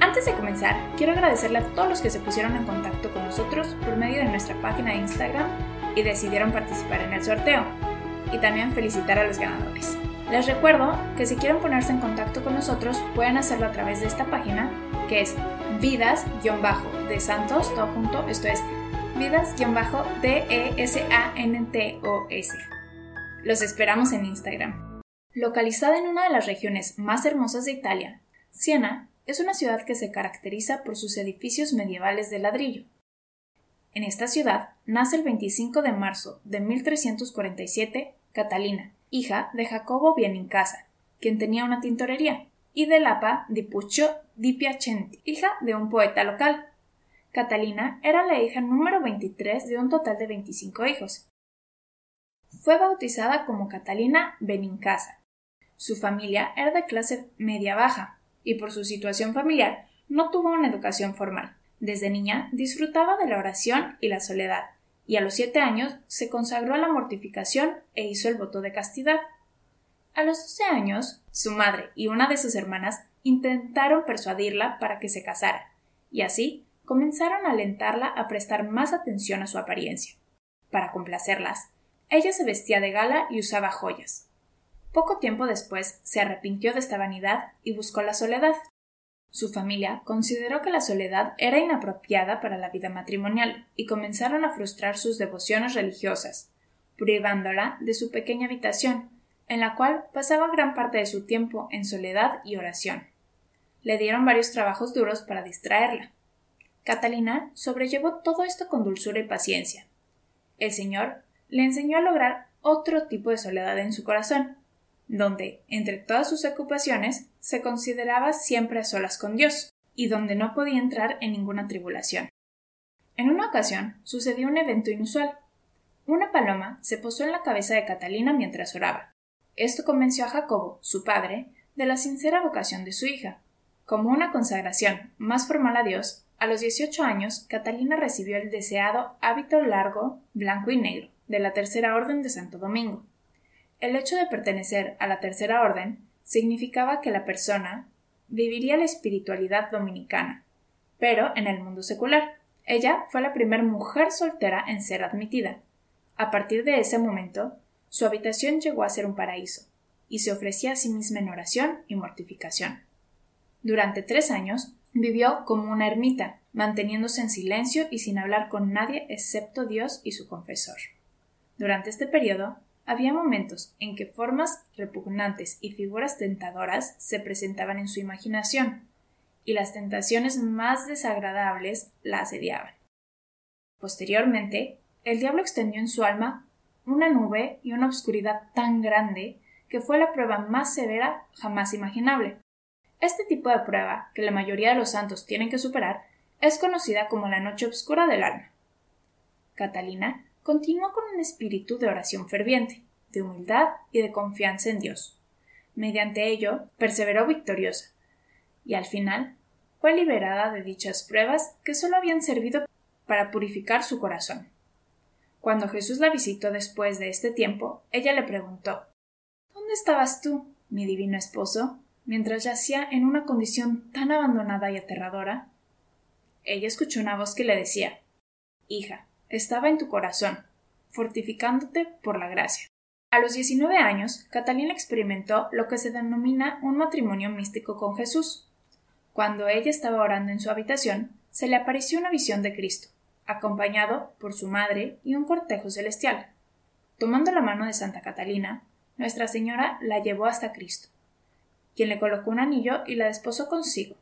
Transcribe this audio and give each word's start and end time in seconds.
Antes 0.00 0.26
de 0.26 0.32
comenzar, 0.32 0.76
quiero 0.96 1.12
agradecerle 1.12 1.58
a 1.58 1.66
todos 1.74 1.88
los 1.88 2.00
que 2.00 2.10
se 2.10 2.20
pusieron 2.20 2.56
en 2.56 2.64
contacto 2.64 3.12
con 3.12 3.24
nosotros 3.24 3.74
por 3.84 3.96
medio 3.96 4.18
de 4.18 4.24
nuestra 4.28 4.54
página 4.60 4.92
de 4.92 4.98
Instagram 4.98 5.48
y 5.94 6.02
decidieron 6.02 6.52
participar 6.52 7.00
en 7.00 7.12
el 7.12 7.24
sorteo, 7.24 7.64
y 8.32 8.38
también 8.38 8.72
felicitar 8.72 9.18
a 9.18 9.26
los 9.26 9.38
ganadores. 9.38 9.96
Les 10.30 10.46
recuerdo 10.46 10.96
que 11.16 11.26
si 11.26 11.36
quieren 11.36 11.60
ponerse 11.60 11.92
en 11.92 12.00
contacto 12.00 12.42
con 12.42 12.54
nosotros 12.54 13.02
pueden 13.14 13.36
hacerlo 13.36 13.66
a 13.66 13.72
través 13.72 14.00
de 14.00 14.06
esta 14.06 14.24
página 14.24 14.70
que 15.08 15.20
es 15.20 15.36
vidas-de 15.80 17.20
santos, 17.20 17.72
todo 17.74 17.86
junto, 17.88 18.26
esto 18.28 18.48
es 18.48 18.60
vidas-d-e-s-a-n-t-o-s. 19.16 20.18
Los 23.44 23.62
esperamos 23.62 24.12
en 24.12 24.24
Instagram. 24.24 25.00
Localizada 25.32 25.96
en 25.98 26.08
una 26.08 26.24
de 26.24 26.30
las 26.30 26.46
regiones 26.46 26.98
más 26.98 27.24
hermosas 27.24 27.64
de 27.66 27.72
Italia, 27.72 28.20
Siena 28.50 29.08
es 29.26 29.40
una 29.40 29.54
ciudad 29.54 29.84
que 29.84 29.96
se 29.96 30.12
caracteriza 30.12 30.84
por 30.84 30.96
sus 30.96 31.16
edificios 31.18 31.72
medievales 31.72 32.30
de 32.30 32.38
ladrillo. 32.38 32.84
En 33.92 34.04
esta 34.04 34.28
ciudad 34.28 34.70
nace 34.86 35.16
el 35.16 35.24
25 35.24 35.82
de 35.82 35.92
marzo 35.92 36.40
de 36.44 36.60
1347 36.60 38.14
Catalina, 38.32 38.92
hija 39.10 39.50
de 39.54 39.66
Jacobo 39.66 40.14
Bienincasa, 40.14 40.86
quien 41.20 41.38
tenía 41.38 41.64
una 41.64 41.80
tintorería, 41.80 42.46
y 42.72 42.86
de 42.86 43.00
Lapa 43.00 43.46
di 43.48 43.62
Puccio 43.62 44.10
di 44.36 44.52
Piacenti, 44.52 45.20
hija 45.24 45.48
de 45.62 45.74
un 45.74 45.88
poeta 45.88 46.22
local. 46.22 46.66
Catalina 47.32 47.98
era 48.02 48.24
la 48.26 48.40
hija 48.40 48.60
número 48.60 49.00
23 49.00 49.66
de 49.66 49.78
un 49.78 49.88
total 49.88 50.18
de 50.18 50.26
25 50.26 50.86
hijos. 50.86 51.28
Fue 52.60 52.78
bautizada 52.78 53.44
como 53.46 53.68
Catalina 53.68 54.36
Benincasa. 54.40 55.20
Su 55.76 55.96
familia 55.96 56.52
era 56.56 56.70
de 56.70 56.84
clase 56.84 57.30
media 57.38 57.74
baja, 57.74 58.15
y 58.46 58.54
por 58.54 58.72
su 58.72 58.84
situación 58.84 59.34
familiar 59.34 59.88
no 60.08 60.30
tuvo 60.30 60.50
una 60.52 60.68
educación 60.68 61.16
formal. 61.16 61.56
Desde 61.80 62.08
niña 62.08 62.48
disfrutaba 62.52 63.16
de 63.16 63.26
la 63.26 63.38
oración 63.38 63.98
y 64.00 64.08
la 64.08 64.20
soledad, 64.20 64.70
y 65.04 65.16
a 65.16 65.20
los 65.20 65.34
siete 65.34 65.58
años 65.58 65.96
se 66.06 66.30
consagró 66.30 66.74
a 66.74 66.78
la 66.78 66.88
mortificación 66.88 67.74
e 67.94 68.06
hizo 68.06 68.28
el 68.28 68.36
voto 68.36 68.60
de 68.60 68.72
castidad. 68.72 69.18
A 70.14 70.22
los 70.22 70.38
doce 70.38 70.62
años, 70.64 71.22
su 71.32 71.50
madre 71.50 71.90
y 71.96 72.06
una 72.06 72.28
de 72.28 72.36
sus 72.36 72.54
hermanas 72.54 73.02
intentaron 73.24 74.04
persuadirla 74.06 74.78
para 74.78 75.00
que 75.00 75.08
se 75.08 75.24
casara, 75.24 75.72
y 76.12 76.22
así 76.22 76.64
comenzaron 76.84 77.46
a 77.46 77.50
alentarla 77.50 78.06
a 78.06 78.28
prestar 78.28 78.68
más 78.68 78.92
atención 78.92 79.42
a 79.42 79.48
su 79.48 79.58
apariencia. 79.58 80.14
Para 80.70 80.92
complacerlas, 80.92 81.70
ella 82.08 82.32
se 82.32 82.44
vestía 82.44 82.78
de 82.78 82.92
gala 82.92 83.26
y 83.28 83.40
usaba 83.40 83.72
joyas. 83.72 84.28
Poco 84.96 85.18
tiempo 85.18 85.44
después 85.44 86.00
se 86.04 86.22
arrepintió 86.22 86.72
de 86.72 86.78
esta 86.78 86.96
vanidad 86.96 87.52
y 87.62 87.76
buscó 87.76 88.00
la 88.00 88.14
soledad. 88.14 88.54
Su 89.28 89.52
familia 89.52 90.00
consideró 90.04 90.62
que 90.62 90.70
la 90.70 90.80
soledad 90.80 91.34
era 91.36 91.58
inapropiada 91.58 92.40
para 92.40 92.56
la 92.56 92.70
vida 92.70 92.88
matrimonial 92.88 93.66
y 93.76 93.84
comenzaron 93.84 94.46
a 94.46 94.54
frustrar 94.54 94.96
sus 94.96 95.18
devociones 95.18 95.74
religiosas, 95.74 96.48
privándola 96.96 97.76
de 97.82 97.92
su 97.92 98.10
pequeña 98.10 98.46
habitación, 98.46 99.10
en 99.48 99.60
la 99.60 99.74
cual 99.74 100.06
pasaba 100.14 100.50
gran 100.50 100.74
parte 100.74 100.96
de 100.96 101.04
su 101.04 101.26
tiempo 101.26 101.68
en 101.72 101.84
soledad 101.84 102.40
y 102.42 102.56
oración. 102.56 103.06
Le 103.82 103.98
dieron 103.98 104.24
varios 104.24 104.52
trabajos 104.52 104.94
duros 104.94 105.20
para 105.20 105.42
distraerla. 105.42 106.12
Catalina 106.84 107.50
sobrellevó 107.52 108.20
todo 108.24 108.44
esto 108.44 108.68
con 108.68 108.82
dulzura 108.82 109.18
y 109.18 109.24
paciencia. 109.24 109.88
El 110.56 110.72
Señor 110.72 111.16
le 111.50 111.64
enseñó 111.64 111.98
a 111.98 112.00
lograr 112.00 112.46
otro 112.62 113.08
tipo 113.08 113.28
de 113.28 113.36
soledad 113.36 113.78
en 113.78 113.92
su 113.92 114.02
corazón, 114.02 114.56
donde, 115.08 115.62
entre 115.68 115.98
todas 115.98 116.28
sus 116.28 116.44
ocupaciones, 116.44 117.26
se 117.40 117.62
consideraba 117.62 118.32
siempre 118.32 118.80
a 118.80 118.84
solas 118.84 119.18
con 119.18 119.36
Dios, 119.36 119.70
y 119.94 120.08
donde 120.08 120.34
no 120.34 120.54
podía 120.54 120.78
entrar 120.78 121.16
en 121.20 121.32
ninguna 121.32 121.68
tribulación. 121.68 122.28
En 123.16 123.30
una 123.30 123.48
ocasión 123.48 123.96
sucedió 124.04 124.46
un 124.46 124.58
evento 124.58 124.90
inusual. 124.90 125.38
Una 126.06 126.30
paloma 126.32 126.78
se 126.82 126.98
posó 126.98 127.24
en 127.24 127.32
la 127.32 127.42
cabeza 127.42 127.74
de 127.74 127.86
Catalina 127.86 128.32
mientras 128.32 128.74
oraba. 128.76 129.14
Esto 129.56 129.84
convenció 129.84 130.26
a 130.26 130.28
Jacobo, 130.28 130.78
su 130.82 131.02
padre, 131.02 131.46
de 131.76 131.86
la 131.86 131.96
sincera 131.96 132.42
vocación 132.42 132.84
de 132.84 132.92
su 132.92 133.06
hija. 133.06 133.38
Como 133.86 134.10
una 134.10 134.32
consagración 134.32 135.12
más 135.16 135.48
formal 135.48 135.76
a 135.76 135.82
Dios, 135.82 136.24
a 136.38 136.46
los 136.46 136.60
18 136.60 137.02
años, 137.02 137.46
Catalina 137.48 137.96
recibió 137.96 138.36
el 138.36 138.50
deseado 138.50 139.16
hábito 139.22 139.62
largo, 139.62 140.20
blanco 140.34 140.70
y 140.70 140.76
negro, 140.76 141.08
de 141.28 141.38
la 141.38 141.54
Tercera 141.54 141.94
Orden 141.94 142.22
de 142.22 142.28
Santo 142.28 142.58
Domingo. 142.58 143.04
El 143.80 143.94
hecho 143.94 144.16
de 144.16 144.26
pertenecer 144.26 144.96
a 144.98 145.06
la 145.06 145.20
Tercera 145.20 145.62
Orden 145.62 145.98
significaba 146.24 147.00
que 147.00 147.10
la 147.10 147.24
persona 147.24 147.88
viviría 148.28 148.76
la 148.76 148.84
espiritualidad 148.84 149.70
dominicana, 149.70 150.44
pero 150.98 151.32
en 151.36 151.46
el 151.46 151.62
mundo 151.62 151.82
secular. 151.82 152.36
Ella 152.64 153.04
fue 153.10 153.20
la 153.20 153.32
primera 153.32 153.62
mujer 153.62 154.10
soltera 154.10 154.64
en 154.66 154.82
ser 154.82 155.04
admitida. 155.04 155.58
A 156.16 156.30
partir 156.30 156.64
de 156.64 156.80
ese 156.80 156.98
momento, 156.98 157.56
su 157.90 158.06
habitación 158.06 158.60
llegó 158.60 158.82
a 158.82 158.88
ser 158.88 159.06
un 159.06 159.14
paraíso, 159.14 159.66
y 160.08 160.20
se 160.20 160.32
ofrecía 160.32 160.72
a 160.72 160.76
sí 160.76 160.88
misma 160.88 161.20
en 161.20 161.28
oración 161.28 161.78
y 161.86 161.96
mortificación. 161.96 162.80
Durante 163.62 164.02
tres 164.02 164.30
años 164.30 164.72
vivió 164.92 165.44
como 165.44 165.70
una 165.70 165.86
ermita, 165.86 166.40
manteniéndose 166.52 167.20
en 167.20 167.30
silencio 167.30 167.86
y 167.90 167.98
sin 167.98 168.18
hablar 168.18 168.48
con 168.48 168.72
nadie 168.72 169.06
excepto 169.10 169.66
Dios 169.66 170.00
y 170.04 170.12
su 170.12 170.26
confesor. 170.26 170.76
Durante 171.58 171.90
este 171.90 172.06
periodo 172.06 172.58
había 172.86 173.12
momentos 173.12 173.74
en 173.80 173.96
que 173.96 174.06
formas 174.06 174.64
repugnantes 174.76 175.58
y 175.60 175.72
figuras 175.72 176.18
tentadoras 176.18 176.94
se 176.98 177.20
presentaban 177.20 177.78
en 177.78 177.88
su 177.88 178.00
imaginación, 178.00 178.88
y 179.44 179.52
las 179.52 179.72
tentaciones 179.72 180.38
más 180.38 180.86
desagradables 180.86 181.90
la 182.02 182.20
asediaban. 182.20 182.74
Posteriormente, 183.78 184.78
el 185.04 185.20
diablo 185.20 185.40
extendió 185.40 185.80
en 185.80 185.88
su 185.88 186.04
alma 186.04 186.46
una 186.86 187.08
nube 187.08 187.58
y 187.62 187.72
una 187.72 187.86
obscuridad 187.86 188.42
tan 188.54 188.80
grande 188.80 189.38
que 189.68 189.80
fue 189.80 189.98
la 189.98 190.12
prueba 190.12 190.38
más 190.38 190.74
severa 190.74 191.24
jamás 191.32 191.74
imaginable. 191.74 192.38
Este 193.00 193.24
tipo 193.24 193.50
de 193.50 193.60
prueba, 193.60 194.10
que 194.14 194.22
la 194.22 194.30
mayoría 194.30 194.70
de 194.70 194.78
los 194.78 194.92
santos 194.92 195.26
tienen 195.26 195.50
que 195.50 195.58
superar, 195.58 196.04
es 196.40 196.58
conocida 196.58 197.08
como 197.08 197.28
la 197.28 197.40
noche 197.40 197.66
oscura 197.66 198.06
del 198.06 198.22
alma. 198.22 198.50
Catalina 199.54 200.24
continuó 200.46 200.92
con 200.92 201.02
un 201.12 201.18
espíritu 201.18 201.76
de 201.76 201.88
oración 201.88 202.28
ferviente, 202.28 202.80
de 203.10 203.20
humildad 203.20 203.66
y 203.90 204.00
de 204.00 204.12
confianza 204.12 204.70
en 204.70 204.78
Dios. 204.78 205.18
Mediante 205.74 206.28
ello, 206.28 206.68
perseveró 206.78 207.26
victoriosa, 207.26 207.90
y 208.64 208.74
al 208.74 208.84
final 208.84 209.34
fue 209.80 209.96
liberada 209.96 210.52
de 210.52 210.62
dichas 210.62 211.02
pruebas 211.02 211.56
que 211.64 211.74
solo 211.74 211.96
habían 211.96 212.22
servido 212.22 212.64
para 213.06 213.32
purificar 213.32 213.82
su 213.82 213.98
corazón. 213.98 214.46
Cuando 215.40 215.68
Jesús 215.68 215.98
la 215.98 216.10
visitó 216.10 216.52
después 216.52 217.00
de 217.00 217.08
este 217.08 217.32
tiempo, 217.32 217.82
ella 217.90 218.12
le 218.12 218.22
preguntó 218.22 218.82
¿Dónde 219.52 219.72
estabas 219.72 220.20
tú, 220.20 220.46
mi 220.70 220.86
divino 220.86 221.18
esposo, 221.18 221.80
mientras 222.04 222.44
yacía 222.44 222.86
en 222.88 223.04
una 223.04 223.24
condición 223.24 223.90
tan 223.90 224.12
abandonada 224.12 224.70
y 224.70 224.76
aterradora? 224.76 225.48
Ella 226.44 226.68
escuchó 226.68 227.00
una 227.00 227.16
voz 227.16 227.34
que 227.34 227.42
le 227.42 227.56
decía 227.56 227.98
Hija, 228.68 229.08
estaba 229.28 229.68
en 229.68 229.78
tu 229.78 229.88
corazón, 229.88 230.38
fortificándote 230.90 231.86
por 232.02 232.18
la 232.18 232.28
gracia. 232.28 232.68
A 233.10 233.18
los 233.18 233.34
19 233.34 233.76
años, 233.78 234.26
Catalina 234.30 234.72
experimentó 234.72 235.48
lo 235.52 235.68
que 235.68 235.78
se 235.78 235.90
denomina 235.90 236.58
un 236.62 236.76
matrimonio 236.76 237.30
místico 237.30 237.76
con 237.76 237.96
Jesús. 237.96 238.48
Cuando 239.12 239.48
ella 239.48 239.70
estaba 239.70 240.02
orando 240.02 240.32
en 240.32 240.40
su 240.40 240.50
habitación, 240.50 241.10
se 241.30 241.48
le 241.48 241.56
apareció 241.56 241.98
una 241.98 242.10
visión 242.10 242.42
de 242.42 242.54
Cristo, 242.54 242.88
acompañado 243.26 244.14
por 244.18 244.34
su 244.34 244.48
madre 244.48 244.98
y 245.04 245.14
un 245.14 245.24
cortejo 245.24 245.70
celestial. 245.70 246.28
Tomando 246.98 247.30
la 247.30 247.42
mano 247.42 247.66
de 247.66 247.72
Santa 247.72 248.00
Catalina, 248.00 248.62
Nuestra 248.96 249.28
Señora 249.28 249.78
la 249.82 249.98
llevó 249.98 250.24
hasta 250.24 250.52
Cristo, 250.52 250.88
quien 251.74 251.90
le 251.90 251.98
colocó 251.98 252.30
un 252.30 252.40
anillo 252.40 252.82
y 252.86 252.94
la 252.94 253.06
desposó 253.06 253.46
consigo, 253.46 253.96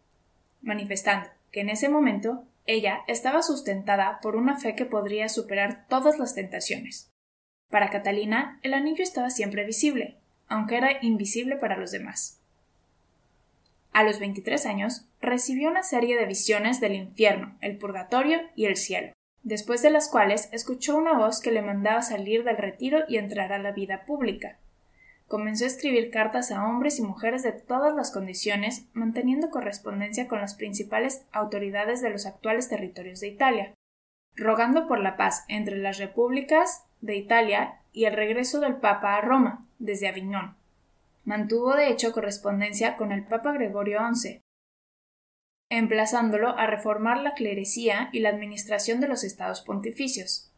manifestando 0.62 1.28
que 1.50 1.62
en 1.62 1.68
ese 1.68 1.88
momento 1.88 2.44
ella 2.66 3.02
estaba 3.08 3.42
sustentada 3.42 4.20
por 4.22 4.36
una 4.36 4.58
fe 4.58 4.74
que 4.74 4.86
podría 4.86 5.28
superar 5.28 5.86
todas 5.88 6.18
las 6.18 6.34
tentaciones. 6.34 7.10
Para 7.70 7.90
Catalina, 7.90 8.58
el 8.62 8.74
anillo 8.74 9.02
estaba 9.02 9.30
siempre 9.30 9.64
visible, 9.64 10.16
aunque 10.48 10.76
era 10.76 10.98
invisible 11.02 11.56
para 11.56 11.76
los 11.76 11.90
demás. 11.90 12.40
A 13.92 14.02
los 14.02 14.18
23 14.18 14.66
años, 14.66 15.06
recibió 15.20 15.70
una 15.70 15.82
serie 15.82 16.16
de 16.16 16.26
visiones 16.26 16.80
del 16.80 16.94
infierno, 16.94 17.56
el 17.60 17.78
purgatorio 17.78 18.40
y 18.56 18.66
el 18.66 18.76
cielo. 18.76 19.12
después 19.42 19.82
de 19.82 19.90
las 19.90 20.08
cuales 20.08 20.48
escuchó 20.52 20.96
una 20.96 21.18
voz 21.18 21.42
que 21.42 21.52
le 21.52 21.60
mandaba 21.60 22.00
salir 22.00 22.44
del 22.44 22.56
retiro 22.56 23.00
y 23.08 23.18
entrar 23.18 23.52
a 23.52 23.58
la 23.58 23.72
vida 23.72 24.06
pública. 24.06 24.58
Comenzó 25.28 25.64
a 25.64 25.68
escribir 25.68 26.10
cartas 26.10 26.50
a 26.50 26.66
hombres 26.66 26.98
y 26.98 27.02
mujeres 27.02 27.42
de 27.42 27.52
todas 27.52 27.94
las 27.94 28.10
condiciones, 28.10 28.86
manteniendo 28.92 29.50
correspondencia 29.50 30.28
con 30.28 30.40
las 30.40 30.54
principales 30.54 31.24
autoridades 31.32 32.02
de 32.02 32.10
los 32.10 32.26
actuales 32.26 32.68
territorios 32.68 33.20
de 33.20 33.28
Italia, 33.28 33.74
rogando 34.36 34.86
por 34.86 35.00
la 35.00 35.16
paz 35.16 35.44
entre 35.48 35.76
las 35.76 35.98
repúblicas 35.98 36.84
de 37.00 37.16
Italia 37.16 37.80
y 37.92 38.04
el 38.04 38.14
regreso 38.14 38.60
del 38.60 38.76
Papa 38.76 39.16
a 39.16 39.20
Roma, 39.20 39.66
desde 39.78 40.08
Aviñón. 40.08 40.56
Mantuvo 41.24 41.74
de 41.74 41.88
hecho 41.88 42.12
correspondencia 42.12 42.96
con 42.96 43.10
el 43.10 43.24
Papa 43.24 43.52
Gregorio 43.52 44.00
XI, 44.14 44.40
emplazándolo 45.70 46.50
a 46.50 46.66
reformar 46.66 47.20
la 47.20 47.34
clerecía 47.34 48.10
y 48.12 48.20
la 48.20 48.28
administración 48.28 49.00
de 49.00 49.08
los 49.08 49.24
estados 49.24 49.62
pontificios. 49.62 50.50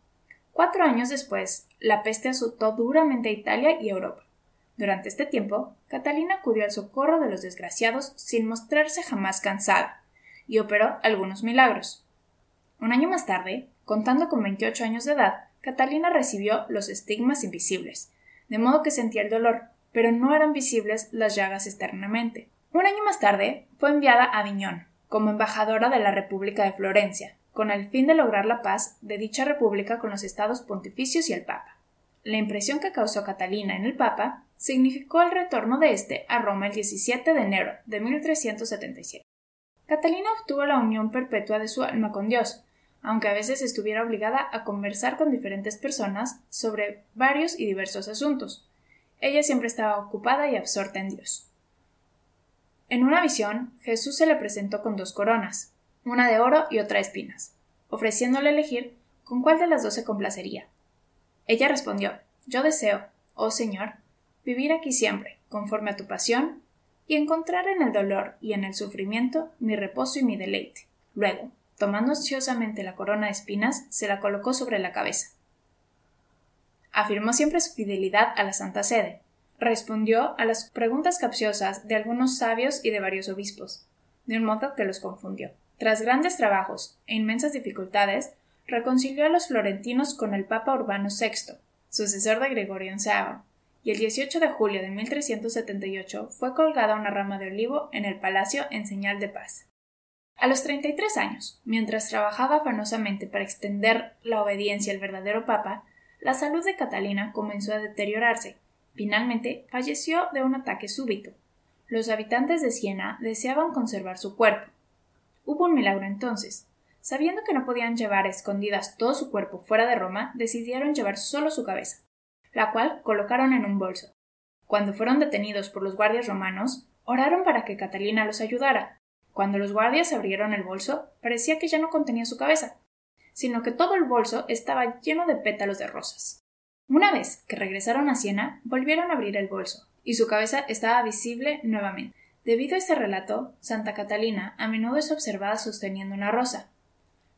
Cuatro 0.53 0.85
años 0.85 1.09
después, 1.09 1.69
la 1.79 2.03
peste 2.03 2.31
azotó 2.31 2.73
duramente 2.73 3.29
a 3.29 3.33
Italia 3.33 3.81
y 3.81 3.91
Europa. 3.91 4.26
Durante 4.77 5.09
este 5.09 5.25
tiempo, 5.25 5.75
Catalina 5.89 6.37
acudió 6.37 6.65
al 6.65 6.71
socorro 6.71 7.19
de 7.21 7.31
los 7.31 7.43
desgraciados 7.43 8.13
sin 8.17 8.47
mostrarse 8.47 9.03
jamás 9.03 9.41
cansada, 9.41 10.03
y 10.47 10.59
operó 10.59 10.99
algunos 11.03 11.43
milagros. 11.43 12.05
Un 12.81 12.93
año 12.93 13.09
más 13.09 13.27
tarde, 13.27 13.69
contando 13.85 14.29
con 14.29 14.43
28 14.43 14.85
años 14.85 15.05
de 15.05 15.13
edad, 15.13 15.45
Catalina 15.61 16.11
recibió 16.11 16.67
los 16.69 16.89
estigmas 16.89 17.43
invisibles, 17.43 18.13
de 18.49 18.59
modo 18.59 18.83
que 18.83 18.91
sentía 18.91 19.23
el 19.23 19.31
dolor, 19.31 19.65
pero 19.93 20.13
no 20.13 20.35
eran 20.35 20.53
visibles 20.53 21.09
las 21.11 21.35
llagas 21.35 21.67
externamente. 21.67 22.49
Un 22.73 22.87
año 22.87 23.03
más 23.05 23.19
tarde, 23.19 23.67
fue 23.79 23.91
enviada 23.91 24.25
a 24.25 24.41
Aviñón, 24.41 24.87
como 25.09 25.31
embajadora 25.31 25.89
de 25.89 25.99
la 25.99 26.11
República 26.11 26.65
de 26.65 26.73
Florencia, 26.73 27.37
con 27.53 27.71
el 27.71 27.89
fin 27.89 28.07
de 28.07 28.15
lograr 28.15 28.45
la 28.45 28.61
paz 28.61 28.99
de 29.01 29.17
dicha 29.17 29.45
república 29.47 29.99
con 29.99 30.11
los 30.11 30.23
estados 30.23 30.61
pontificios 30.61 31.31
y 31.31 31.33
el 31.33 31.45
Papa. 31.45 31.76
La 32.27 32.39
impresión 32.39 32.81
que 32.81 32.91
causó 32.91 33.23
Catalina 33.23 33.77
en 33.77 33.85
el 33.85 33.95
Papa 33.95 34.43
significó 34.57 35.23
el 35.23 35.31
retorno 35.31 35.79
de 35.79 35.93
éste 35.93 36.27
a 36.29 36.41
Roma 36.41 36.67
el 36.67 36.73
17 36.73 37.33
de 37.33 37.41
enero 37.41 37.75
de 37.87 38.01
1377. 38.01 39.25
Catalina 39.87 40.29
obtuvo 40.41 40.67
la 40.67 40.81
unión 40.81 41.13
perpetua 41.13 41.61
de 41.61 41.69
su 41.69 41.85
alma 41.85 42.11
con 42.11 42.29
Dios, 42.29 42.65
aunque 43.01 43.29
a 43.29 43.33
veces 43.33 43.63
estuviera 43.63 44.03
obligada 44.03 44.45
a 44.51 44.65
conversar 44.65 45.19
con 45.19 45.31
diferentes 45.31 45.77
personas 45.77 46.41
sobre 46.49 47.05
varios 47.15 47.61
y 47.61 47.65
diversos 47.65 48.09
asuntos. 48.09 48.69
Ella 49.21 49.45
siempre 49.45 49.69
estaba 49.69 49.99
ocupada 49.99 50.51
y 50.51 50.57
absorta 50.57 50.99
en 50.99 51.11
Dios. 51.11 51.47
En 52.89 53.05
una 53.05 53.23
visión, 53.23 53.73
Jesús 53.83 54.17
se 54.17 54.27
le 54.27 54.35
presentó 54.35 54.83
con 54.83 54.97
dos 54.97 55.13
coronas, 55.13 55.75
una 56.05 56.29
de 56.29 56.41
oro 56.41 56.65
y 56.73 56.81
otra 56.81 56.97
de 56.97 57.03
espinas, 57.03 57.53
ofreciéndole 57.89 58.51
elegir 58.51 58.97
con 59.23 59.43
cuál 59.43 59.61
de 59.61 59.69
las 59.69 59.85
dos 59.85 59.95
se 59.95 60.03
complacería. 60.03 60.67
Ella 61.47 61.69
respondió 61.69 62.13
Yo 62.47 62.63
deseo, 62.63 63.05
oh 63.35 63.51
Señor, 63.51 63.95
vivir 64.45 64.73
aquí 64.73 64.93
siempre, 64.93 65.39
conforme 65.49 65.91
a 65.91 65.97
tu 65.97 66.07
pasión, 66.07 66.63
y 67.07 67.17
encontrar 67.17 67.69
en 67.69 67.83
el 67.83 67.93
dolor 67.93 68.35
y 68.41 68.53
en 68.53 68.65
el 68.65 68.75
sufrimiento 68.75 69.53
mi 69.61 69.77
reposo 69.77 70.19
y 70.19 70.25
mi 70.25 70.37
deleite. 70.37 70.87
Luego, 71.15 71.51
tomando 71.79 72.11
ansiosamente 72.11 72.83
la 72.83 72.97
corona 72.97 73.27
de 73.27 73.33
espinas, 73.33 73.87
se 73.91 74.09
la 74.09 74.21
colocó 74.21 74.55
sobre 74.55 74.79
la 74.79 74.93
cabeza. 74.93 75.29
Afirmó 76.93 77.33
siempre 77.33 77.61
su 77.61 77.75
fidelidad 77.75 78.29
a 78.37 78.43
la 78.43 78.53
Santa 78.53 78.83
Sede, 78.83 79.21
respondió 79.59 80.39
a 80.39 80.45
las 80.45 80.71
preguntas 80.71 81.19
capciosas 81.19 81.87
de 81.87 81.95
algunos 81.95 82.39
sabios 82.39 82.85
y 82.85 82.91
de 82.91 83.01
varios 83.01 83.29
obispos, 83.29 83.87
de 84.27 84.39
un 84.39 84.45
modo 84.45 84.75
que 84.75 84.85
los 84.85 85.01
confundió. 85.01 85.51
Tras 85.79 86.01
grandes 86.01 86.37
trabajos 86.37 86.99
e 87.07 87.15
inmensas 87.15 87.53
dificultades, 87.53 88.33
reconcilió 88.67 89.27
a 89.27 89.29
los 89.29 89.49
florentinos 89.49 90.15
con 90.15 90.35
el 90.35 90.45
Papa 90.45 90.75
Urbano 90.75 91.09
VI, 91.09 91.55
sucesor 91.89 92.41
de 92.41 92.49
Gregorio 92.51 92.99
XI, 92.99 93.11
y 93.83 93.93
el 93.93 93.99
18 93.99 94.41
de 94.41 94.49
julio 94.49 94.83
de 94.83 94.91
1378 94.91 96.29
fue 96.31 96.55
colgada 96.55 96.97
una 96.97 97.11
rama 97.11 97.39
de 97.39 97.49
olivo 97.49 97.89
en 97.93 98.05
el 98.05 98.19
palacio 98.19 98.65
en 98.71 98.87
señal 98.87 99.21
de 99.21 99.29
paz. 99.29 99.67
A 100.37 100.49
los 100.49 100.63
33 100.65 101.17
años, 101.17 101.61
mientras 101.65 102.09
trabajaba 102.09 102.57
afanosamente 102.57 103.27
para 103.27 103.45
extender 103.45 104.15
la 104.23 104.43
obediencia 104.43 104.93
al 104.93 104.99
verdadero 104.99 105.47
Papa, 105.47 105.85
la 106.21 106.35
salud 106.35 106.65
de 106.65 106.77
Catalina 106.77 107.33
comenzó 107.33 107.73
a 107.73 107.79
deteriorarse 107.79 108.57
Finalmente 108.97 109.67
falleció 109.69 110.29
de 110.33 110.43
un 110.43 110.55
ataque 110.55 110.89
súbito. 110.89 111.31
Los 111.87 112.09
habitantes 112.09 112.63
de 112.63 112.71
Siena 112.71 113.19
deseaban 113.21 113.73
conservar 113.73 114.17
su 114.17 114.37
cuerpo. 114.37 114.73
Hubo 115.45 115.67
un 115.67 115.75
milagro 115.75 116.07
entonces. 116.07 116.67
Sabiendo 117.07 117.43
que 117.47 117.55
no 117.55 117.65
podían 117.65 117.97
llevar 117.97 118.27
escondidas 118.27 118.97
todo 118.97 119.15
su 119.15 119.31
cuerpo 119.31 119.61
fuera 119.61 119.87
de 119.87 119.95
Roma, 119.95 120.33
decidieron 120.35 120.93
llevar 120.93 121.19
solo 121.19 121.53
su 121.53 121.63
cabeza, 121.63 121.99
la 122.51 122.73
cual 122.73 123.01
colocaron 123.05 123.53
en 123.53 123.65
un 123.65 123.79
bolso. 123.79 124.13
Cuando 124.67 124.93
fueron 124.93 125.21
detenidos 125.21 125.71
por 125.71 125.85
los 125.85 125.95
guardias 125.95 126.27
romanos, 126.27 126.89
oraron 127.05 127.45
para 127.45 127.65
que 127.65 127.77
Catalina 127.77 128.25
los 128.25 128.41
ayudara. 128.41 128.99
Cuando 129.31 129.57
los 129.57 129.73
guardias 129.73 130.13
abrieron 130.13 130.53
el 130.53 130.65
bolso, 130.65 131.13
parecía 131.23 131.61
que 131.61 131.69
ya 131.69 131.79
no 131.79 131.91
contenía 131.91 132.25
su 132.25 132.37
cabeza, 132.37 132.81
sino 133.33 133.63
que 133.63 133.71
todo 133.71 133.95
el 133.95 134.03
bolso 134.03 134.45
estaba 134.49 134.99
lleno 134.99 135.27
de 135.27 135.37
pétalos 135.37 135.79
de 135.79 135.87
rosas. 135.87 136.43
Una 136.89 137.13
vez 137.13 137.45
que 137.47 137.55
regresaron 137.55 138.09
a 138.09 138.17
Siena, 138.17 138.61
volvieron 138.65 139.13
a 139.13 139.15
abrir 139.15 139.37
el 139.37 139.47
bolso, 139.47 139.87
y 140.03 140.15
su 140.15 140.27
cabeza 140.27 140.59
estaba 140.67 141.05
visible 141.05 141.61
nuevamente. 141.63 142.19
Debido 142.45 142.75
a 142.75 142.79
este 142.79 142.97
relato, 142.97 143.55
Santa 143.61 143.95
Catalina 143.95 144.57
a 144.59 144.67
menudo 144.67 144.97
es 144.97 145.13
observada 145.13 145.57
sosteniendo 145.57 146.13
una 146.13 146.33
rosa. 146.33 146.73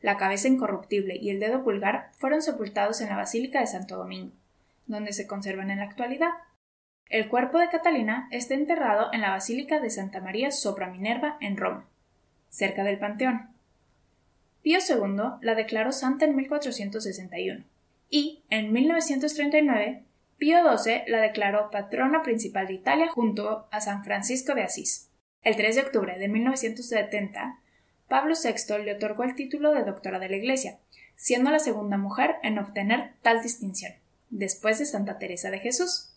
La 0.01 0.17
cabeza 0.17 0.47
incorruptible 0.47 1.17
y 1.17 1.29
el 1.29 1.39
dedo 1.39 1.63
pulgar 1.63 2.11
fueron 2.17 2.41
sepultados 2.41 3.01
en 3.01 3.09
la 3.09 3.17
Basílica 3.17 3.59
de 3.59 3.67
Santo 3.67 3.97
Domingo, 3.97 4.31
donde 4.87 5.13
se 5.13 5.27
conservan 5.27 5.71
en 5.71 5.79
la 5.79 5.85
actualidad. 5.85 6.31
El 7.09 7.27
cuerpo 7.27 7.57
de 7.57 7.69
Catalina 7.69 8.27
está 8.31 8.53
enterrado 8.53 9.09
en 9.13 9.21
la 9.21 9.31
Basílica 9.31 9.79
de 9.79 9.89
Santa 9.89 10.21
María 10.21 10.51
sopra 10.51 10.89
Minerva 10.89 11.37
en 11.41 11.57
Roma, 11.57 11.85
cerca 12.49 12.83
del 12.83 12.99
Panteón. 12.99 13.49
Pío 14.61 14.79
II 14.87 15.39
la 15.41 15.55
declaró 15.55 15.91
santa 15.91 16.25
en 16.25 16.35
1461 16.35 17.63
y, 18.09 18.43
en 18.49 18.71
1939, 18.71 20.03
Pío 20.37 20.77
XII 20.77 21.03
la 21.07 21.19
declaró 21.19 21.69
patrona 21.69 22.23
principal 22.23 22.67
de 22.67 22.73
Italia 22.73 23.09
junto 23.09 23.67
a 23.71 23.81
San 23.81 24.03
Francisco 24.03 24.55
de 24.55 24.63
Asís. 24.63 25.09
El 25.41 25.55
3 25.55 25.75
de 25.75 25.81
octubre 25.81 26.17
de 26.17 26.27
1970, 26.27 27.59
Pablo 28.09 28.33
VI 28.35 28.83
le 28.83 28.95
otorgó 28.95 29.23
el 29.23 29.35
título 29.35 29.71
de 29.71 29.83
doctora 29.83 30.19
de 30.19 30.27
la 30.27 30.35
Iglesia, 30.35 30.79
siendo 31.15 31.51
la 31.51 31.59
segunda 31.59 31.97
mujer 31.97 32.35
en 32.43 32.59
obtener 32.59 33.13
tal 33.21 33.41
distinción, 33.41 33.93
después 34.29 34.79
de 34.79 34.85
Santa 34.85 35.17
Teresa 35.17 35.51
de 35.51 35.59
Jesús. 35.59 36.13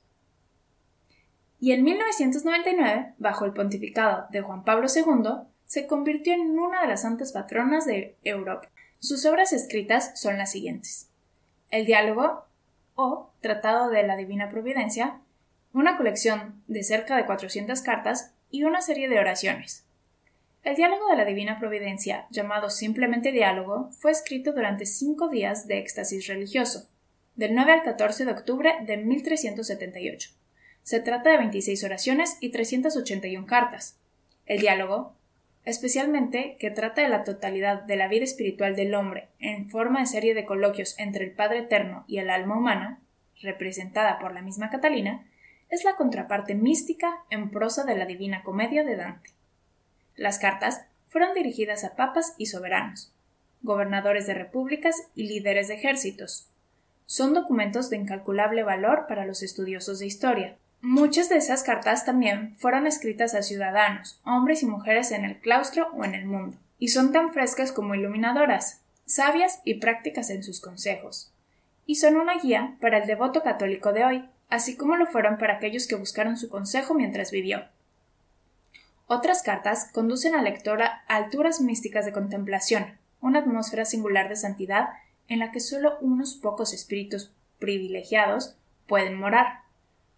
Y 1.61 1.71
en 1.71 1.85
1999, 1.85 3.15
bajo 3.19 3.45
el 3.45 3.53
pontificado 3.53 4.27
de 4.31 4.41
Juan 4.41 4.65
Pablo 4.65 4.89
II, 4.93 5.47
se 5.67 5.87
convirtió 5.87 6.33
en 6.33 6.59
una 6.59 6.83
de 6.83 6.89
las 6.89 7.03
santas 7.03 7.31
patronas 7.31 7.87
de 7.87 8.17
Europa. 8.25 8.69
Sus 8.99 9.25
obras 9.25 9.53
escritas 9.53 10.21
son 10.21 10.39
las 10.39 10.51
siguientes 10.51 11.13
el 11.73 11.87
diálogo 11.87 12.45
o 12.95 13.33
Tratado 13.41 13.89
de 13.89 14.05
la 14.05 14.15
Divina 14.15 14.51
Providencia, 14.51 15.19
una 15.73 15.97
colección 15.97 16.63
de 16.69 16.85
cerca 16.85 17.17
de 17.17 17.27
400 17.27 17.81
cartas 17.81 18.35
y 18.51 18.65
una 18.65 18.83
serie 18.83 19.09
de 19.09 19.19
oraciones. 19.19 19.87
El 20.63 20.77
diálogo 20.77 21.09
de 21.09 21.17
la 21.17 21.25
Divina 21.25 21.59
Providencia, 21.59 22.27
llamado 22.31 22.71
simplemente 22.71 23.33
diálogo, 23.33 23.91
fue 23.99 24.13
escrito 24.13 24.53
durante 24.53 24.87
cinco 24.87 25.29
días 25.29 25.67
de 25.67 25.79
éxtasis 25.79 26.29
religioso, 26.29 26.89
del 27.35 27.55
9 27.55 27.73
al 27.73 27.83
14 27.83 28.25
de 28.25 28.31
octubre 28.31 28.75
de 28.87 28.97
1378. 28.97 30.31
Se 30.85 31.01
trata 31.01 31.31
de 31.31 31.39
26 31.39 31.83
oraciones 31.83 32.37
y 32.41 32.51
381 32.51 33.47
cartas. 33.47 33.99
El 34.47 34.61
diálogo 34.61 35.17
especialmente 35.65 36.57
que 36.59 36.71
trata 36.71 37.03
de 37.03 37.09
la 37.09 37.25
totalidad 37.25 37.83
de 37.83 37.97
la 37.97 38.09
vida 38.09 38.25
espiritual 38.25 38.75
del 38.75 38.95
hombre 38.95 39.29
en 39.39 39.71
forma 39.71 40.01
de 40.01 40.07
serie 40.07 40.35
de 40.35 40.45
coloquios 40.45 40.99
entre 40.99 41.25
el 41.25 41.33
Padre 41.33 41.61
Eterno 41.61 42.05
y 42.09 42.19
el 42.19 42.31
alma 42.31 42.57
humana, 42.57 43.01
representada 43.41 44.19
por 44.19 44.33
la 44.33 44.43
misma 44.43 44.71
Catalina, 44.71 45.27
es 45.71 45.85
la 45.85 45.97
contraparte 45.97 46.55
mística 46.55 47.25
en 47.31 47.51
prosa 47.51 47.85
de 47.85 47.97
la 47.97 48.07
Divina 48.07 48.43
Comedia 48.43 48.85
de 48.85 48.97
Dante. 48.97 49.31
Las 50.17 50.39
cartas 50.39 50.83
fueron 51.09 51.35
dirigidas 51.35 51.85
a 51.85 51.97
papas 51.97 52.35
y 52.39 52.47
soberanos, 52.47 53.13
gobernadores 53.63 54.27
de 54.27 54.35
repúblicas 54.35 54.97
y 55.15 55.25
líderes 55.25 55.69
de 55.69 55.75
ejércitos. 55.75 56.49
Son 57.07 57.35
documentos 57.35 57.91
de 57.91 57.97
incalculable 57.97 58.63
valor 58.63 59.07
para 59.09 59.27
los 59.27 59.43
estudiosos 59.43 59.99
de 59.99 60.07
historia, 60.07 60.57
Muchas 60.85 61.29
de 61.29 61.37
esas 61.37 61.63
cartas 61.63 62.05
también 62.05 62.57
fueron 62.57 62.89
escritas 62.89 63.37
a 63.37 63.43
ciudadanos, 63.43 64.21
hombres 64.25 64.65
y 64.65 64.67
mujeres 64.67 65.13
en 65.13 65.25
el 65.25 65.39
claustro 65.39 65.89
o 65.97 66.05
en 66.05 66.17
el 66.17 66.27
mundo, 66.27 66.57
y 66.81 66.89
son 66.89 67.13
tan 67.13 67.33
frescas 67.33 67.71
como 67.71 67.95
iluminadoras, 67.95 68.81
sabias 69.07 69.61
y 69.63 69.75
prácticas 69.75 70.29
en 70.29 70.43
sus 70.43 70.61
consejos. 70.61 71.33
Y 71.87 71.97
son 71.97 72.17
una 72.17 72.37
guía 72.37 72.79
para 72.81 72.99
el 72.99 73.07
devoto 73.07 73.45
católico 73.45 73.93
de 73.93 74.05
hoy, 74.05 74.25
así 74.51 74.77
como 74.77 74.97
lo 74.97 75.07
fueron 75.07 75.39
para 75.39 75.55
aquellos 75.55 75.87
que 75.87 75.95
buscaron 75.95 76.37
su 76.37 76.49
consejo 76.49 76.95
mientras 76.95 77.31
vivió. 77.31 77.63
Otras 79.07 79.43
cartas 79.43 79.91
conducen 79.93 80.35
al 80.35 80.45
lector 80.45 80.83
a 80.83 81.03
alturas 81.07 81.61
místicas 81.61 82.05
de 82.05 82.13
contemplación, 82.13 82.99
una 83.21 83.41
atmósfera 83.41 83.85
singular 83.85 84.29
de 84.29 84.37
santidad 84.37 84.91
en 85.29 85.39
la 85.39 85.51
que 85.51 85.61
solo 85.61 85.99
unos 86.01 86.35
pocos 86.35 86.73
espíritus 86.73 87.33
privilegiados 87.59 88.57
pueden 88.87 89.19
morar. 89.19 89.61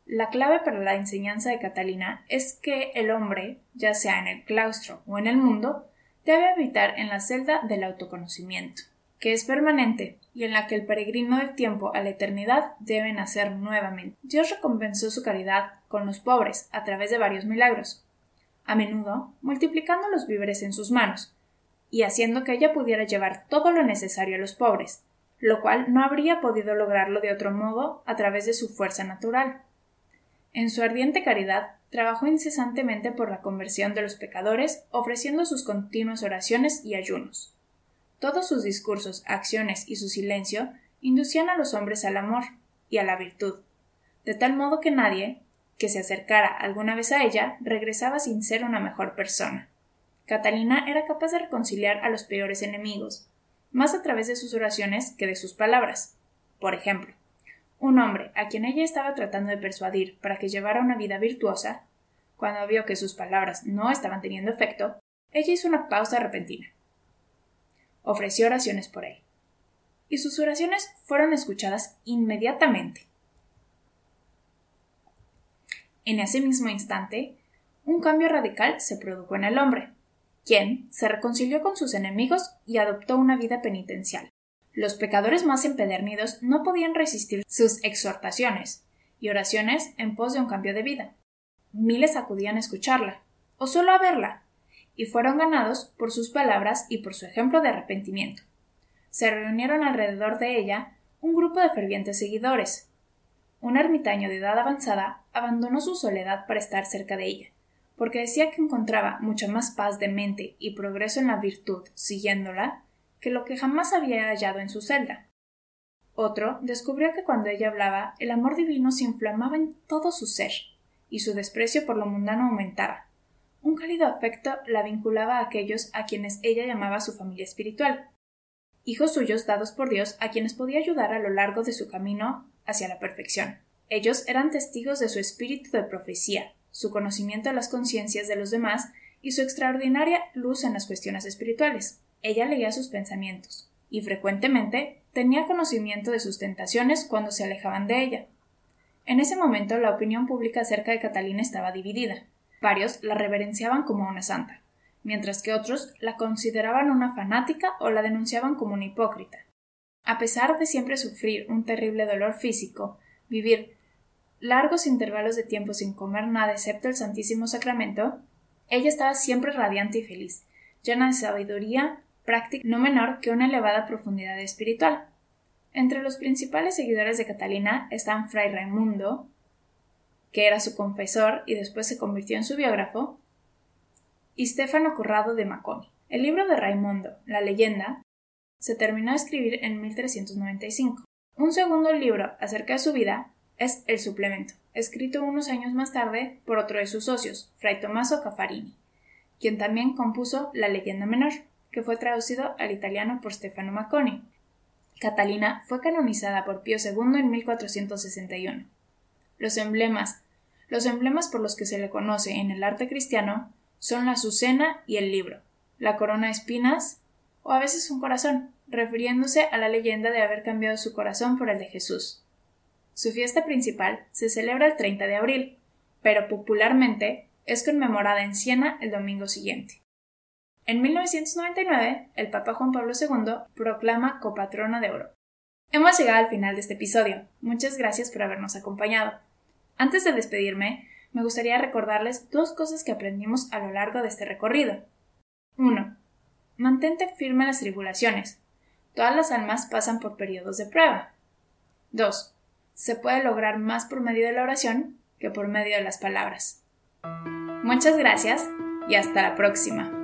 La 0.06 0.28
clave 0.28 0.60
para 0.60 0.80
la 0.80 0.96
enseñanza 0.96 1.50
de 1.50 1.58
Catalina 1.58 2.24
es 2.28 2.58
que 2.60 2.92
el 2.94 3.10
hombre, 3.10 3.58
ya 3.74 3.94
sea 3.94 4.18
en 4.18 4.26
el 4.26 4.44
claustro 4.44 5.02
o 5.06 5.18
en 5.18 5.26
el 5.26 5.36
mundo, 5.36 5.88
debe 6.24 6.48
habitar 6.48 6.98
en 6.98 7.08
la 7.08 7.20
celda 7.20 7.62
del 7.62 7.84
autoconocimiento, 7.84 8.82
que 9.18 9.32
es 9.32 9.44
permanente 9.44 10.18
y 10.34 10.44
en 10.44 10.52
la 10.52 10.66
que 10.66 10.74
el 10.74 10.84
peregrino 10.84 11.38
del 11.38 11.54
tiempo 11.54 11.94
a 11.94 12.00
la 12.00 12.10
eternidad 12.10 12.72
debe 12.80 13.12
nacer 13.12 13.52
nuevamente. 13.52 14.16
Dios 14.22 14.50
recompensó 14.50 15.10
su 15.10 15.22
caridad 15.22 15.72
con 15.88 16.06
los 16.06 16.20
pobres 16.20 16.68
a 16.72 16.84
través 16.84 17.10
de 17.10 17.18
varios 17.18 17.44
milagros, 17.44 18.04
a 18.64 18.74
menudo 18.74 19.32
multiplicando 19.42 20.08
los 20.08 20.26
víveres 20.26 20.62
en 20.62 20.72
sus 20.72 20.90
manos, 20.90 21.34
y 21.90 22.02
haciendo 22.02 22.44
que 22.44 22.52
ella 22.52 22.72
pudiera 22.72 23.04
llevar 23.04 23.44
todo 23.48 23.70
lo 23.70 23.82
necesario 23.82 24.36
a 24.36 24.38
los 24.38 24.54
pobres, 24.54 25.02
lo 25.38 25.60
cual 25.60 25.92
no 25.92 26.02
habría 26.02 26.40
podido 26.40 26.74
lograrlo 26.74 27.20
de 27.20 27.32
otro 27.32 27.50
modo 27.50 28.02
a 28.06 28.16
través 28.16 28.46
de 28.46 28.54
su 28.54 28.68
fuerza 28.68 29.04
natural. 29.04 29.62
En 30.52 30.70
su 30.70 30.82
ardiente 30.82 31.22
caridad, 31.22 31.76
trabajó 31.90 32.26
incesantemente 32.26 33.12
por 33.12 33.30
la 33.30 33.40
conversión 33.40 33.94
de 33.94 34.02
los 34.02 34.16
pecadores, 34.16 34.84
ofreciendo 34.90 35.44
sus 35.46 35.62
continuas 35.62 36.24
oraciones 36.24 36.84
y 36.84 36.96
ayunos. 36.96 37.54
Todos 38.18 38.48
sus 38.48 38.64
discursos, 38.64 39.22
acciones 39.26 39.88
y 39.88 39.96
su 39.96 40.08
silencio 40.08 40.72
inducían 41.00 41.48
a 41.48 41.56
los 41.56 41.74
hombres 41.74 42.04
al 42.04 42.16
amor 42.16 42.42
y 42.88 42.98
a 42.98 43.04
la 43.04 43.16
virtud, 43.16 43.60
de 44.24 44.34
tal 44.34 44.56
modo 44.56 44.80
que 44.80 44.90
nadie, 44.90 45.43
que 45.78 45.88
se 45.88 46.00
acercara 46.00 46.46
alguna 46.46 46.94
vez 46.94 47.12
a 47.12 47.22
ella, 47.24 47.56
regresaba 47.60 48.18
sin 48.18 48.42
ser 48.42 48.64
una 48.64 48.80
mejor 48.80 49.14
persona. 49.14 49.68
Catalina 50.26 50.86
era 50.88 51.04
capaz 51.06 51.32
de 51.32 51.40
reconciliar 51.40 51.98
a 51.98 52.08
los 52.08 52.24
peores 52.24 52.62
enemigos, 52.62 53.28
más 53.72 53.94
a 53.94 54.02
través 54.02 54.28
de 54.28 54.36
sus 54.36 54.54
oraciones 54.54 55.12
que 55.18 55.26
de 55.26 55.36
sus 55.36 55.52
palabras. 55.52 56.16
Por 56.60 56.74
ejemplo, 56.74 57.14
un 57.78 57.98
hombre 57.98 58.30
a 58.34 58.48
quien 58.48 58.64
ella 58.64 58.84
estaba 58.84 59.14
tratando 59.14 59.50
de 59.50 59.58
persuadir 59.58 60.18
para 60.20 60.38
que 60.38 60.48
llevara 60.48 60.80
una 60.80 60.96
vida 60.96 61.18
virtuosa, 61.18 61.82
cuando 62.36 62.66
vio 62.66 62.84
que 62.84 62.96
sus 62.96 63.14
palabras 63.14 63.64
no 63.64 63.90
estaban 63.90 64.20
teniendo 64.22 64.50
efecto, 64.50 64.96
ella 65.32 65.52
hizo 65.52 65.68
una 65.68 65.88
pausa 65.88 66.20
repentina. 66.20 66.68
Ofreció 68.02 68.46
oraciones 68.46 68.88
por 68.88 69.04
él. 69.04 69.18
Y 70.08 70.18
sus 70.18 70.38
oraciones 70.38 70.90
fueron 71.02 71.32
escuchadas 71.32 71.96
inmediatamente. 72.04 73.06
En 76.04 76.20
ese 76.20 76.40
mismo 76.40 76.68
instante, 76.68 77.38
un 77.84 78.00
cambio 78.00 78.28
radical 78.28 78.80
se 78.80 78.96
produjo 78.96 79.36
en 79.36 79.44
el 79.44 79.58
hombre, 79.58 79.90
quien 80.44 80.88
se 80.92 81.08
reconcilió 81.08 81.62
con 81.62 81.76
sus 81.76 81.94
enemigos 81.94 82.50
y 82.66 82.78
adoptó 82.78 83.16
una 83.16 83.36
vida 83.36 83.62
penitencial. 83.62 84.30
Los 84.72 84.94
pecadores 84.94 85.44
más 85.44 85.64
empedernidos 85.64 86.42
no 86.42 86.62
podían 86.62 86.94
resistir 86.94 87.44
sus 87.46 87.82
exhortaciones 87.84 88.84
y 89.20 89.30
oraciones 89.30 89.94
en 89.96 90.16
pos 90.16 90.34
de 90.34 90.40
un 90.40 90.48
cambio 90.48 90.74
de 90.74 90.82
vida. 90.82 91.14
Miles 91.72 92.16
acudían 92.16 92.56
a 92.56 92.60
escucharla, 92.60 93.22
o 93.56 93.66
solo 93.66 93.92
a 93.92 93.98
verla, 93.98 94.42
y 94.96 95.06
fueron 95.06 95.38
ganados 95.38 95.92
por 95.96 96.12
sus 96.12 96.30
palabras 96.30 96.86
y 96.88 96.98
por 96.98 97.14
su 97.14 97.26
ejemplo 97.26 97.60
de 97.60 97.68
arrepentimiento. 97.68 98.42
Se 99.10 99.30
reunieron 99.30 99.82
alrededor 99.82 100.38
de 100.38 100.58
ella 100.58 100.98
un 101.20 101.34
grupo 101.34 101.60
de 101.60 101.70
fervientes 101.70 102.18
seguidores. 102.18 102.90
Un 103.64 103.78
ermitaño 103.78 104.28
de 104.28 104.36
edad 104.36 104.58
avanzada 104.58 105.22
abandonó 105.32 105.80
su 105.80 105.94
soledad 105.94 106.46
para 106.46 106.60
estar 106.60 106.84
cerca 106.84 107.16
de 107.16 107.24
ella, 107.24 107.46
porque 107.96 108.18
decía 108.18 108.50
que 108.50 108.60
encontraba 108.60 109.16
mucha 109.22 109.48
más 109.48 109.70
paz 109.70 109.98
de 109.98 110.08
mente 110.08 110.54
y 110.58 110.74
progreso 110.74 111.18
en 111.18 111.28
la 111.28 111.36
virtud 111.36 111.88
siguiéndola 111.94 112.84
que 113.20 113.30
lo 113.30 113.46
que 113.46 113.56
jamás 113.56 113.94
había 113.94 114.28
hallado 114.28 114.58
en 114.58 114.68
su 114.68 114.82
celda. 114.82 115.30
Otro 116.12 116.58
descubrió 116.60 117.14
que 117.14 117.24
cuando 117.24 117.48
ella 117.48 117.68
hablaba 117.68 118.16
el 118.18 118.32
amor 118.32 118.54
divino 118.54 118.92
se 118.92 119.04
inflamaba 119.04 119.56
en 119.56 119.72
todo 119.86 120.12
su 120.12 120.26
ser, 120.26 120.52
y 121.08 121.20
su 121.20 121.32
desprecio 121.32 121.86
por 121.86 121.96
lo 121.96 122.04
mundano 122.04 122.48
aumentaba. 122.48 123.06
Un 123.62 123.76
cálido 123.76 124.06
afecto 124.06 124.50
la 124.66 124.82
vinculaba 124.82 125.38
a 125.38 125.44
aquellos 125.44 125.88
a 125.94 126.04
quienes 126.04 126.38
ella 126.42 126.66
llamaba 126.66 127.00
su 127.00 127.14
familia 127.14 127.44
espiritual, 127.44 128.10
hijos 128.84 129.14
suyos 129.14 129.46
dados 129.46 129.72
por 129.72 129.88
Dios 129.88 130.18
a 130.20 130.28
quienes 130.28 130.52
podía 130.52 130.80
ayudar 130.80 131.14
a 131.14 131.18
lo 131.18 131.30
largo 131.30 131.62
de 131.62 131.72
su 131.72 131.88
camino 131.88 132.52
hacia 132.66 132.88
la 132.88 132.98
perfección. 132.98 133.58
Ellos 133.90 134.24
eran 134.26 134.50
testigos 134.50 134.98
de 135.00 135.08
su 135.08 135.18
espíritu 135.18 135.70
de 135.70 135.84
profecía, 135.84 136.52
su 136.70 136.90
conocimiento 136.90 137.48
de 137.48 137.54
las 137.54 137.68
conciencias 137.68 138.28
de 138.28 138.36
los 138.36 138.50
demás 138.50 138.88
y 139.22 139.32
su 139.32 139.42
extraordinaria 139.42 140.20
luz 140.34 140.64
en 140.64 140.72
las 140.72 140.86
cuestiones 140.86 141.24
espirituales. 141.24 142.00
Ella 142.22 142.46
leía 142.46 142.72
sus 142.72 142.88
pensamientos, 142.88 143.70
y 143.90 144.00
frecuentemente 144.00 145.02
tenía 145.12 145.46
conocimiento 145.46 146.10
de 146.10 146.20
sus 146.20 146.38
tentaciones 146.38 147.04
cuando 147.04 147.30
se 147.30 147.44
alejaban 147.44 147.86
de 147.86 148.02
ella. 148.02 148.26
En 149.06 149.20
ese 149.20 149.36
momento 149.36 149.78
la 149.78 149.90
opinión 149.90 150.26
pública 150.26 150.62
acerca 150.62 150.90
de 150.90 151.00
Catalina 151.00 151.42
estaba 151.42 151.72
dividida. 151.72 152.24
Varios 152.60 153.02
la 153.04 153.14
reverenciaban 153.14 153.84
como 153.84 154.08
una 154.08 154.22
santa, 154.22 154.62
mientras 155.04 155.42
que 155.42 155.52
otros 155.52 155.92
la 156.00 156.16
consideraban 156.16 156.90
una 156.90 157.14
fanática 157.14 157.74
o 157.78 157.90
la 157.90 158.02
denunciaban 158.02 158.54
como 158.54 158.74
una 158.74 158.86
hipócrita. 158.86 159.38
A 160.04 160.18
pesar 160.18 160.58
de 160.58 160.66
siempre 160.66 160.96
sufrir 160.96 161.46
un 161.48 161.64
terrible 161.64 162.04
dolor 162.06 162.34
físico, 162.34 162.98
vivir 163.28 163.76
largos 164.38 164.86
intervalos 164.86 165.34
de 165.34 165.42
tiempo 165.42 165.72
sin 165.72 165.94
comer 165.94 166.28
nada 166.28 166.52
excepto 166.52 166.88
el 166.88 166.94
Santísimo 166.94 167.46
Sacramento, 167.46 168.20
ella 168.68 168.88
estaba 168.88 169.14
siempre 169.14 169.52
radiante 169.52 169.98
y 169.98 170.04
feliz, 170.04 170.44
llena 170.82 171.06
de 171.06 171.14
sabiduría 171.14 172.00
práctica 172.24 172.66
no 172.66 172.78
menor 172.78 173.20
que 173.20 173.30
una 173.30 173.46
elevada 173.46 173.86
profundidad 173.86 174.38
espiritual. 174.40 175.06
Entre 175.72 176.02
los 176.02 176.16
principales 176.16 176.76
seguidores 176.76 177.18
de 177.18 177.26
Catalina 177.26 177.88
están 177.90 178.28
Fray 178.28 178.52
Raimundo, 178.52 179.28
que 180.32 180.46
era 180.46 180.60
su 180.60 180.76
confesor 180.76 181.42
y 181.46 181.54
después 181.54 181.86
se 181.86 181.98
convirtió 181.98 182.36
en 182.36 182.44
su 182.44 182.56
biógrafo, 182.56 183.18
y 184.36 184.46
Stefano 184.46 184.94
Corrado 184.94 185.34
de 185.34 185.44
Maconi. 185.44 185.88
El 186.08 186.22
libro 186.22 186.46
de 186.46 186.56
Raimundo, 186.56 187.16
La 187.24 187.40
leyenda, 187.40 188.03
se 188.64 188.74
terminó 188.74 189.10
de 189.10 189.18
escribir 189.18 189.58
en 189.62 189.78
1395. 189.82 191.04
Un 191.36 191.52
segundo 191.52 191.92
libro 191.92 192.32
acerca 192.40 192.72
de 192.72 192.78
su 192.78 192.94
vida 192.94 193.30
es 193.58 193.82
El 193.86 193.98
suplemento, 193.98 194.54
escrito 194.72 195.22
unos 195.22 195.50
años 195.50 195.74
más 195.74 195.92
tarde 195.92 196.40
por 196.46 196.56
otro 196.56 196.78
de 196.78 196.86
sus 196.86 197.04
socios, 197.04 197.52
Fray 197.58 197.82
Tommaso 197.82 198.22
Caffarini, 198.22 198.74
quien 199.38 199.58
también 199.58 199.92
compuso 199.92 200.50
La 200.54 200.68
leyenda 200.68 201.04
menor 201.04 201.34
que 201.70 201.82
fue 201.82 201.98
traducido 201.98 202.54
al 202.58 202.70
italiano 202.70 203.20
por 203.20 203.34
Stefano 203.34 203.70
Macconi. 203.70 204.22
Catalina 204.98 205.62
fue 205.66 205.82
canonizada 205.82 206.46
por 206.46 206.62
Pío 206.62 206.78
II 206.82 207.20
en 207.20 207.30
1461. 207.30 208.64
Los 209.36 209.58
emblemas, 209.58 210.22
los 210.68 210.86
emblemas 210.86 211.28
por 211.28 211.42
los 211.42 211.54
que 211.54 211.66
se 211.66 211.78
le 211.78 211.90
conoce 211.90 212.32
en 212.32 212.50
el 212.50 212.64
arte 212.64 212.88
cristiano 212.88 213.52
son 213.78 214.06
la 214.06 214.12
azucena 214.12 214.82
y 214.86 214.96
el 214.96 215.12
libro, 215.12 215.42
la 215.78 215.98
corona 215.98 216.28
de 216.28 216.32
espinas 216.32 217.02
o 217.42 217.52
a 217.52 217.58
veces 217.58 217.90
un 217.90 218.00
corazón, 218.00 218.53
refiriéndose 218.66 219.44
a 219.44 219.58
la 219.58 219.68
leyenda 219.68 220.10
de 220.10 220.22
haber 220.22 220.42
cambiado 220.42 220.76
su 220.76 220.92
corazón 220.92 221.38
por 221.38 221.50
el 221.50 221.58
de 221.58 221.66
Jesús. 221.66 222.24
Su 222.94 223.10
fiesta 223.12 223.44
principal 223.44 224.06
se 224.12 224.28
celebra 224.28 224.66
el 224.66 224.76
30 224.76 225.06
de 225.06 225.16
abril, 225.16 225.58
pero 226.02 226.28
popularmente 226.28 227.28
es 227.46 227.64
conmemorada 227.64 228.22
en 228.22 228.34
Siena 228.34 228.78
el 228.80 228.90
domingo 228.90 229.26
siguiente. 229.26 229.82
En 230.66 230.80
1999, 230.80 232.08
el 232.14 232.30
Papa 232.30 232.54
Juan 232.54 232.72
Pablo 232.72 232.92
II 232.98 233.34
proclama 233.54 234.20
copatrona 234.20 234.80
de 234.80 234.90
oro. 234.90 235.10
Hemos 235.72 235.98
llegado 235.98 236.18
al 236.18 236.30
final 236.30 236.54
de 236.54 236.60
este 236.60 236.74
episodio. 236.74 237.26
Muchas 237.40 237.76
gracias 237.76 238.10
por 238.10 238.22
habernos 238.22 238.56
acompañado. 238.56 239.12
Antes 239.76 240.04
de 240.04 240.12
despedirme, 240.12 240.88
me 241.12 241.22
gustaría 241.22 241.58
recordarles 241.58 242.30
dos 242.30 242.52
cosas 242.52 242.82
que 242.84 242.92
aprendimos 242.92 243.52
a 243.52 243.58
lo 243.58 243.72
largo 243.72 244.00
de 244.00 244.08
este 244.08 244.24
recorrido. 244.24 244.84
1. 245.58 245.96
Mantente 246.56 247.08
firme 247.16 247.44
en 247.44 247.48
las 247.48 247.60
tribulaciones. 247.60 248.40
Todas 248.94 249.14
las 249.14 249.32
almas 249.32 249.66
pasan 249.66 250.00
por 250.00 250.16
periodos 250.16 250.56
de 250.56 250.66
prueba. 250.66 251.12
2. 251.92 252.34
Se 252.74 252.96
puede 252.96 253.22
lograr 253.22 253.58
más 253.58 253.86
por 253.86 254.00
medio 254.00 254.26
de 254.26 254.32
la 254.32 254.42
oración 254.42 254.98
que 255.18 255.30
por 255.30 255.48
medio 255.48 255.76
de 255.76 255.84
las 255.84 255.98
palabras. 255.98 256.60
Muchas 257.62 257.96
gracias 257.96 258.48
y 258.88 258.96
hasta 258.96 259.22
la 259.22 259.34
próxima. 259.36 260.03